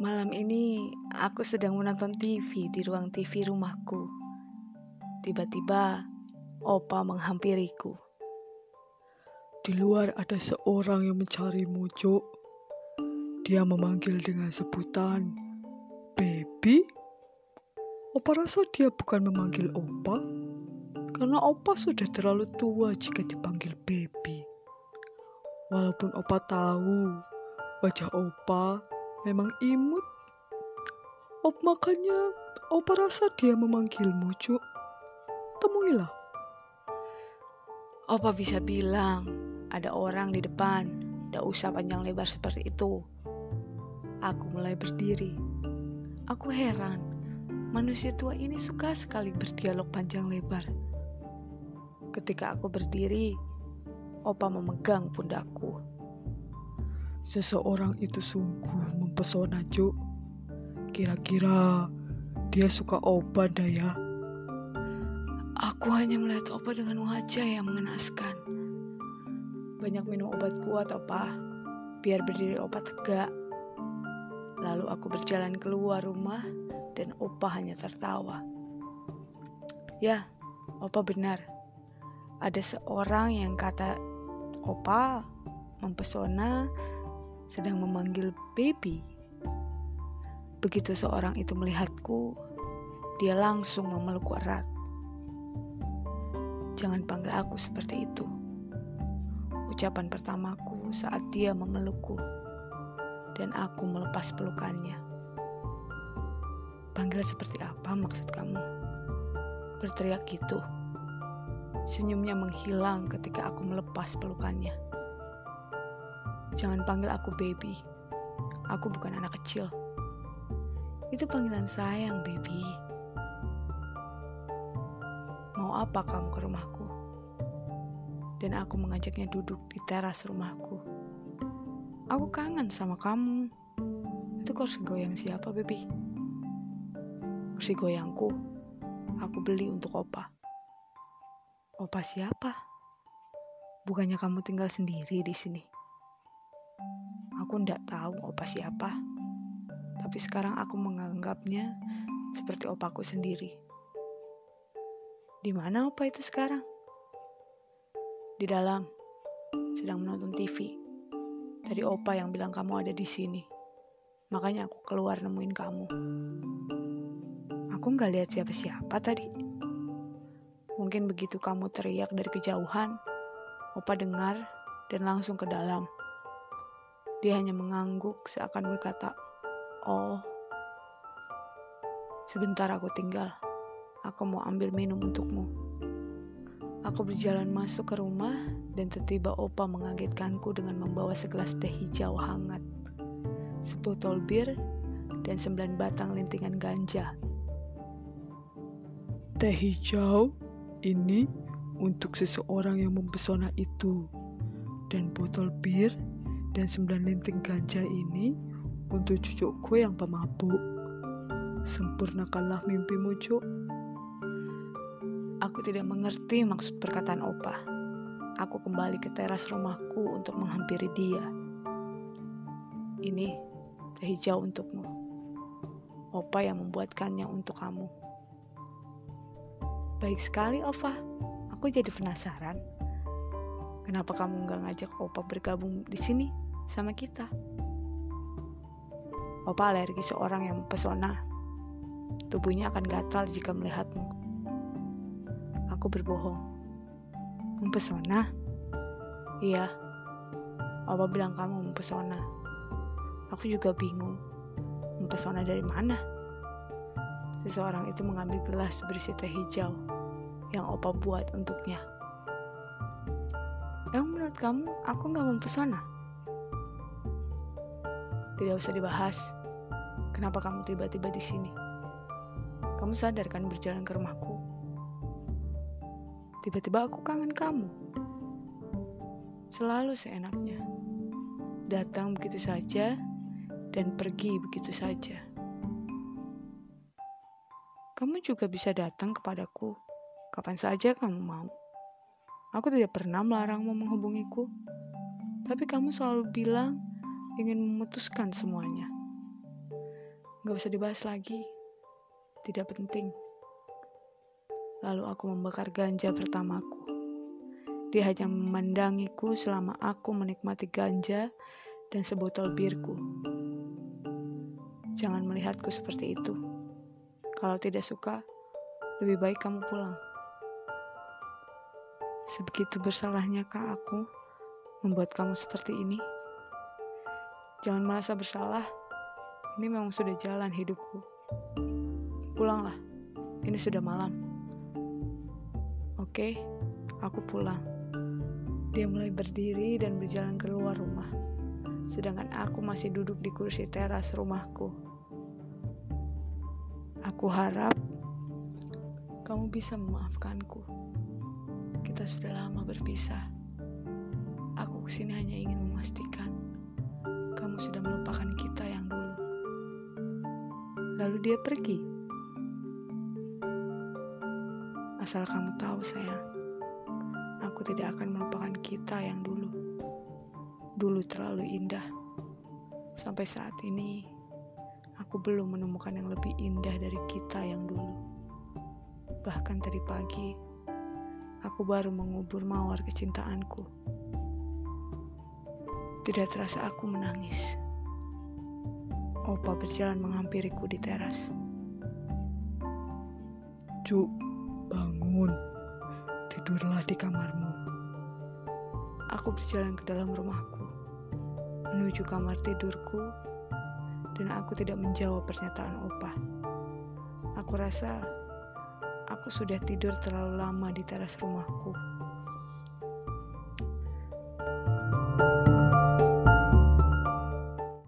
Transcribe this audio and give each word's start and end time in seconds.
Malam 0.00 0.32
ini 0.32 0.88
aku 1.12 1.44
sedang 1.44 1.76
menonton 1.76 2.08
TV 2.16 2.72
di 2.72 2.80
ruang 2.80 3.12
TV 3.12 3.44
rumahku. 3.44 4.08
Tiba-tiba 5.20 6.08
Opa 6.64 7.04
menghampiriku. 7.04 8.00
Di 9.60 9.76
luar 9.76 10.16
ada 10.16 10.40
seorang 10.40 11.04
yang 11.04 11.20
mencarimu, 11.20 11.84
Cuk. 11.92 12.24
Dia 13.44 13.60
memanggil 13.60 14.24
dengan 14.24 14.48
sebutan 14.48 15.36
Baby. 16.16 16.80
Opa 18.16 18.40
rasa 18.40 18.64
dia 18.72 18.88
bukan 18.88 19.28
memanggil 19.28 19.68
Opa, 19.76 20.16
karena 21.12 21.44
Opa 21.44 21.76
sudah 21.76 22.08
terlalu 22.08 22.48
tua 22.56 22.96
jika 22.96 23.20
dipanggil 23.20 23.76
Baby. 23.84 24.48
Walaupun 25.68 26.16
Opa 26.16 26.40
tahu 26.48 27.20
wajah 27.84 28.08
Opa 28.16 28.80
memang 29.24 29.52
imut. 29.60 30.04
Op 31.44 31.56
makanya 31.64 32.32
Opa 32.70 32.94
rasa 32.94 33.26
dia 33.34 33.58
memanggilmu, 33.58 34.30
Cuk. 34.38 34.62
Temuilah. 35.58 36.06
Opa 38.06 38.30
bisa 38.30 38.62
bilang 38.62 39.26
ada 39.74 39.90
orang 39.90 40.30
di 40.30 40.38
depan, 40.38 40.86
tidak 41.26 41.42
usah 41.50 41.74
panjang 41.74 42.06
lebar 42.06 42.30
seperti 42.30 42.70
itu. 42.70 43.02
Aku 44.22 44.44
mulai 44.54 44.78
berdiri. 44.78 45.34
Aku 46.30 46.54
heran, 46.54 47.02
manusia 47.74 48.14
tua 48.14 48.38
ini 48.38 48.54
suka 48.54 48.94
sekali 48.94 49.34
berdialog 49.34 49.90
panjang 49.90 50.30
lebar. 50.30 50.62
Ketika 52.14 52.54
aku 52.54 52.70
berdiri, 52.70 53.34
Opa 54.22 54.46
memegang 54.46 55.10
pundakku. 55.10 55.82
Seseorang 57.26 57.98
itu 57.98 58.22
sungguh 58.22 58.99
mempesona, 59.10 59.58
Cuk. 59.74 59.90
Kira-kira 60.94 61.90
dia 62.54 62.70
suka 62.70 63.02
Opa 63.02 63.50
dah 63.50 63.66
ya? 63.66 63.90
Aku 65.58 65.90
hanya 65.90 66.14
melihat 66.14 66.46
Opa 66.54 66.70
dengan 66.70 67.02
wajah 67.02 67.42
yang 67.42 67.66
mengenaskan. 67.66 68.38
Banyak 69.82 70.06
minum 70.06 70.30
obat 70.30 70.54
kuat, 70.62 70.94
Opa. 70.94 71.26
Biar 72.06 72.22
berdiri 72.22 72.62
Opa 72.62 72.78
tegak. 72.86 73.34
Lalu 74.62 74.86
aku 74.86 75.10
berjalan 75.10 75.58
keluar 75.58 76.06
rumah 76.06 76.46
dan 76.94 77.10
Opa 77.18 77.50
hanya 77.50 77.74
tertawa. 77.74 78.46
Ya, 79.98 80.30
Opa 80.78 81.02
benar. 81.02 81.42
Ada 82.38 82.78
seorang 82.78 83.34
yang 83.34 83.58
kata 83.58 83.98
Opa 84.62 85.26
mempesona 85.82 86.70
sedang 87.50 87.82
memanggil 87.82 88.30
baby. 88.54 89.02
Begitu 90.62 90.94
seorang 90.94 91.34
itu 91.34 91.50
melihatku, 91.58 92.38
dia 93.18 93.34
langsung 93.34 93.90
memelukku 93.90 94.38
erat. 94.38 94.62
Jangan 96.78 97.02
panggil 97.10 97.34
aku 97.34 97.58
seperti 97.58 98.06
itu. 98.06 98.22
Ucapan 99.66 100.06
pertamaku 100.06 100.94
saat 100.94 101.26
dia 101.34 101.50
memelukku 101.50 102.14
dan 103.34 103.50
aku 103.58 103.82
melepas 103.82 104.30
pelukannya. 104.38 104.94
Panggil 106.94 107.26
seperti 107.26 107.58
apa 107.66 107.98
maksud 107.98 108.30
kamu? 108.30 108.62
Berteriak 109.82 110.22
gitu. 110.30 110.62
Senyumnya 111.82 112.38
menghilang 112.38 113.10
ketika 113.10 113.50
aku 113.50 113.66
melepas 113.66 114.14
pelukannya. 114.22 114.90
Jangan 116.58 116.82
panggil 116.82 117.10
aku 117.10 117.30
baby. 117.38 117.78
Aku 118.70 118.90
bukan 118.90 119.14
anak 119.18 119.38
kecil. 119.42 119.70
Itu 121.10 121.26
panggilan 121.26 121.66
sayang, 121.66 122.22
baby. 122.22 122.62
Mau 125.58 125.74
apa 125.74 126.06
kamu 126.06 126.28
ke 126.30 126.38
rumahku? 126.42 126.86
Dan 128.38 128.56
aku 128.56 128.78
mengajaknya 128.78 129.26
duduk 129.28 129.58
di 129.68 129.78
teras 129.84 130.24
rumahku. 130.24 130.78
Aku 132.10 132.26
kangen 132.34 132.70
sama 132.70 132.98
kamu. 132.98 133.50
Itu 134.42 134.50
kursi 134.56 134.82
goyang 134.82 135.14
siapa, 135.14 135.54
baby? 135.54 135.86
Kursi 137.54 137.76
goyangku. 137.76 138.30
Aku 139.20 139.44
beli 139.44 139.68
untuk 139.68 139.92
opa. 139.94 140.32
Opa 141.76 142.00
siapa? 142.00 142.56
Bukannya 143.84 144.16
kamu 144.16 144.40
tinggal 144.42 144.72
sendiri 144.72 145.20
di 145.20 145.34
sini? 145.36 145.69
Aku 147.40 147.60
ndak 147.60 147.82
tahu 147.88 148.14
opa 148.20 148.44
siapa. 148.44 148.92
Tapi 150.00 150.18
sekarang 150.20 150.56
aku 150.56 150.76
menganggapnya 150.76 151.76
seperti 152.36 152.68
opaku 152.68 153.04
sendiri. 153.04 153.52
Di 155.40 155.52
mana 155.52 155.88
opa 155.88 156.04
itu 156.08 156.20
sekarang? 156.20 156.60
Di 158.40 158.48
dalam, 158.48 158.88
sedang 159.76 160.00
menonton 160.00 160.32
TV. 160.32 160.76
Tadi 161.64 161.80
opa 161.84 162.16
yang 162.16 162.32
bilang 162.32 162.52
kamu 162.52 162.86
ada 162.86 162.92
di 162.92 163.04
sini. 163.04 163.44
Makanya 164.32 164.68
aku 164.68 164.84
keluar 164.84 165.20
nemuin 165.20 165.52
kamu. 165.52 165.86
Aku 167.76 167.86
nggak 167.96 168.12
lihat 168.12 168.28
siapa-siapa 168.32 168.96
tadi. 169.00 169.28
Mungkin 170.80 171.04
begitu 171.04 171.36
kamu 171.36 171.68
teriak 171.68 172.08
dari 172.12 172.30
kejauhan, 172.32 172.96
Opa 173.78 173.94
dengar 173.94 174.34
dan 174.90 175.06
langsung 175.06 175.38
ke 175.38 175.46
dalam. 175.46 175.86
Dia 177.20 177.36
hanya 177.36 177.52
mengangguk 177.52 178.24
seakan 178.24 178.72
berkata, 178.72 179.12
"Oh, 179.84 180.16
sebentar 182.32 182.72
aku 182.72 182.88
tinggal. 182.96 183.28
Aku 184.08 184.24
mau 184.24 184.40
ambil 184.48 184.72
minum 184.72 184.96
untukmu." 184.96 185.44
Aku 186.80 187.04
berjalan 187.04 187.52
masuk 187.52 187.92
ke 187.92 188.00
rumah 188.00 188.32
dan 188.72 188.88
tiba-tiba 188.88 189.36
Opa 189.36 189.68
mengagetkanku 189.68 190.56
dengan 190.56 190.80
membawa 190.80 191.12
segelas 191.12 191.52
teh 191.60 191.68
hijau 191.68 192.16
hangat, 192.16 192.64
sebotol 193.60 194.16
bir, 194.24 194.56
dan 195.20 195.36
sembilan 195.36 195.76
batang 195.76 196.16
lintingan 196.16 196.56
ganja. 196.56 197.12
Teh 199.36 199.52
hijau? 199.52 200.32
Ini 200.80 201.28
untuk 201.76 202.16
seseorang 202.16 202.80
yang 202.80 202.96
mempesona 202.96 203.52
itu. 203.60 204.08
Dan 204.88 205.12
botol 205.12 205.52
bir 205.60 205.92
dan 206.50 206.66
sembilan 206.66 207.06
linting 207.06 207.38
ganja 207.42 207.82
ini 207.82 208.34
untuk 208.90 209.22
cucuku 209.22 209.86
yang 209.86 209.94
pemabuk. 209.94 210.58
Sempurnakanlah 211.62 212.66
mimpimu, 212.66 213.14
Cuk. 213.20 213.42
Aku 215.40 215.58
tidak 215.64 215.86
mengerti 215.86 216.42
maksud 216.42 216.82
perkataan 216.82 217.22
Opa. 217.22 217.54
Aku 218.40 218.56
kembali 218.64 218.98
ke 218.98 219.12
teras 219.12 219.46
rumahku 219.48 220.16
untuk 220.16 220.36
menghampiri 220.36 220.88
dia. 220.96 221.22
Ini 223.00 223.28
teh 223.96 224.06
hijau 224.08 224.42
untukmu. 224.42 224.84
Opa 226.10 226.42
yang 226.42 226.58
membuatkannya 226.58 227.24
untuk 227.28 227.60
kamu. 227.60 227.86
Baik 230.00 230.18
sekali, 230.18 230.64
Opa. 230.64 230.96
Aku 231.54 231.68
jadi 231.68 231.92
penasaran. 231.92 232.79
Kenapa 233.90 234.14
kamu 234.14 234.46
nggak 234.46 234.60
ngajak 234.62 234.90
Opa 235.02 235.26
bergabung 235.26 235.82
di 235.82 235.98
sini 235.98 236.30
sama 236.70 236.94
kita? 236.94 237.26
Opa 239.50 239.74
alergi 239.74 239.98
seorang 239.98 240.46
yang 240.46 240.62
mempesona. 240.62 241.18
Tubuhnya 242.30 242.70
akan 242.70 242.86
gatal 242.86 243.26
jika 243.26 243.50
melihatmu. 243.50 244.06
Aku 245.74 245.90
berbohong. 245.90 246.38
Mempesona? 247.66 248.30
Iya. 249.42 249.66
Opa 250.86 251.10
bilang 251.10 251.34
kamu 251.34 251.74
mempesona. 251.74 252.22
Aku 253.34 253.50
juga 253.50 253.74
bingung. 253.74 254.14
Mempesona 255.02 255.42
dari 255.42 255.66
mana? 255.66 255.98
Seseorang 257.42 257.90
itu 257.90 258.06
mengambil 258.06 258.38
gelas 258.46 258.86
berisi 258.86 259.10
teh 259.18 259.26
hijau 259.26 259.74
yang 260.54 260.62
opa 260.62 260.94
buat 260.94 261.34
untuknya. 261.34 261.99
Emang 263.90 264.14
menurut 264.14 264.36
kamu 264.38 264.70
aku 264.86 265.04
nggak 265.10 265.26
mempesona? 265.26 265.82
Tidak 268.38 268.54
usah 268.54 268.70
dibahas. 268.70 269.18
Kenapa 270.14 270.38
kamu 270.38 270.62
tiba-tiba 270.62 271.10
di 271.10 271.18
sini? 271.18 271.50
Kamu 272.78 272.94
sadar 272.94 273.26
kan 273.26 273.50
berjalan 273.50 273.82
ke 273.82 273.92
rumahku? 273.92 274.34
Tiba-tiba 276.40 276.88
aku 276.88 277.04
kangen 277.04 277.34
kamu. 277.34 277.68
Selalu 279.52 279.92
seenaknya. 279.92 280.62
Datang 281.68 282.14
begitu 282.14 282.40
saja 282.40 282.96
dan 283.74 283.92
pergi 283.98 284.38
begitu 284.38 284.72
saja. 284.72 285.20
Kamu 287.98 288.22
juga 288.24 288.48
bisa 288.48 288.72
datang 288.72 289.12
kepadaku 289.12 289.76
kapan 290.32 290.56
saja 290.56 290.96
kamu 290.96 291.20
mau. 291.20 291.59
Aku 292.50 292.66
tidak 292.66 292.90
pernah 292.90 293.22
melarangmu 293.22 293.70
menghubungiku, 293.70 294.50
tapi 295.46 295.70
kamu 295.70 295.94
selalu 295.94 296.34
bilang 296.34 296.82
ingin 297.38 297.62
memutuskan 297.62 298.34
semuanya. 298.34 298.90
Gak 300.42 300.58
usah 300.58 300.72
dibahas 300.72 301.06
lagi. 301.06 301.46
Tidak 302.42 302.66
penting. 302.66 303.14
Lalu 304.82 305.04
aku 305.06 305.30
membakar 305.30 305.70
ganja 305.70 306.10
pertamaku. 306.10 306.90
Dia 307.94 308.10
hanya 308.10 308.26
memandangiku 308.26 309.38
selama 309.38 309.78
aku 309.78 310.10
menikmati 310.10 310.66
ganja 310.66 311.30
dan 311.94 312.02
sebotol 312.02 312.50
birku. 312.50 312.98
Jangan 314.98 315.22
melihatku 315.22 315.70
seperti 315.70 316.18
itu. 316.18 316.34
Kalau 317.38 317.54
tidak 317.62 317.86
suka, 317.86 318.26
lebih 318.98 319.22
baik 319.22 319.38
kamu 319.38 319.62
pulang. 319.70 320.09
Sebegitu 322.30 322.78
bersalahnya 322.78 323.42
kak 323.42 323.74
aku 323.74 324.06
membuat 324.86 325.10
kamu 325.18 325.34
seperti 325.34 325.74
ini? 325.74 325.98
Jangan 327.66 327.82
merasa 327.82 328.14
bersalah. 328.14 328.62
Ini 329.58 329.66
memang 329.66 329.90
sudah 329.90 330.14
jalan 330.14 330.54
hidupku. 330.54 331.02
Pulanglah. 332.38 332.78
Ini 333.42 333.58
sudah 333.58 333.82
malam. 333.82 334.14
Oke, 335.98 336.38
aku 337.02 337.18
pulang. 337.26 337.58
Dia 338.70 338.86
mulai 338.86 339.10
berdiri 339.10 339.82
dan 339.82 339.98
berjalan 339.98 340.38
keluar 340.38 340.78
rumah. 340.78 341.10
Sedangkan 341.90 342.30
aku 342.30 342.62
masih 342.62 342.94
duduk 342.94 343.18
di 343.18 343.34
kursi 343.34 343.66
teras 343.66 344.14
rumahku. 344.14 344.70
Aku 347.02 347.26
harap 347.26 347.74
kamu 349.26 349.50
bisa 349.50 349.74
memaafkanku. 349.74 350.89
Kita 351.80 352.04
sudah 352.04 352.32
lama 352.32 352.64
berpisah. 352.64 353.28
Aku 354.60 354.84
ke 354.84 354.90
sini 354.92 355.16
hanya 355.16 355.36
ingin 355.36 355.58
memastikan 355.70 356.30
kamu 357.40 357.56
sudah 357.56 357.80
melupakan 357.80 358.28
kita 358.36 358.64
yang 358.68 358.84
dulu. 358.84 359.14
Lalu 361.00 361.16
dia 361.24 361.36
pergi. 361.40 361.80
Asal 365.00 365.24
kamu 365.24 365.56
tahu 365.56 365.80
sayang, 365.80 366.24
aku 367.40 367.64
tidak 367.72 367.96
akan 367.96 368.12
melupakan 368.12 368.52
kita 368.60 369.00
yang 369.00 369.24
dulu. 369.24 369.48
Dulu 370.76 371.00
terlalu 371.08 371.48
indah. 371.48 371.82
Sampai 373.00 373.24
saat 373.24 373.56
ini, 373.64 374.04
aku 375.00 375.16
belum 375.24 375.56
menemukan 375.56 375.96
yang 375.96 376.12
lebih 376.12 376.36
indah 376.36 376.76
dari 376.76 377.00
kita 377.08 377.40
yang 377.40 377.64
dulu. 377.64 377.96
Bahkan 379.24 379.56
tadi 379.64 379.80
pagi, 379.88 380.36
aku 381.40 381.64
baru 381.64 381.88
mengubur 381.88 382.44
mawar 382.44 382.80
kecintaanku. 382.84 383.64
Tidak 386.04 386.26
terasa 386.32 386.68
aku 386.68 386.88
menangis. 386.88 387.56
Opa 389.28 389.52
berjalan 389.56 390.00
menghampiriku 390.00 390.64
di 390.64 390.80
teras. 390.80 391.28
Cuk, 393.84 394.10
bangun. 394.72 395.32
Tidurlah 396.32 396.80
di 396.88 396.96
kamarmu. 396.96 397.52
Aku 399.18 399.34
berjalan 399.34 399.74
ke 399.74 399.82
dalam 399.90 400.14
rumahku, 400.14 400.62
menuju 401.74 402.06
kamar 402.06 402.38
tidurku, 402.46 403.10
dan 404.14 404.30
aku 404.30 404.54
tidak 404.54 404.78
menjawab 404.78 405.26
pernyataan 405.26 405.74
Opa. 405.82 406.10
Aku 407.42 407.58
rasa 407.58 408.19
aku 409.10 409.26
sudah 409.28 409.58
tidur 409.66 409.92
terlalu 409.98 410.38
lama 410.38 410.70
di 410.70 410.86
teras 410.86 411.18
rumahku. 411.18 411.89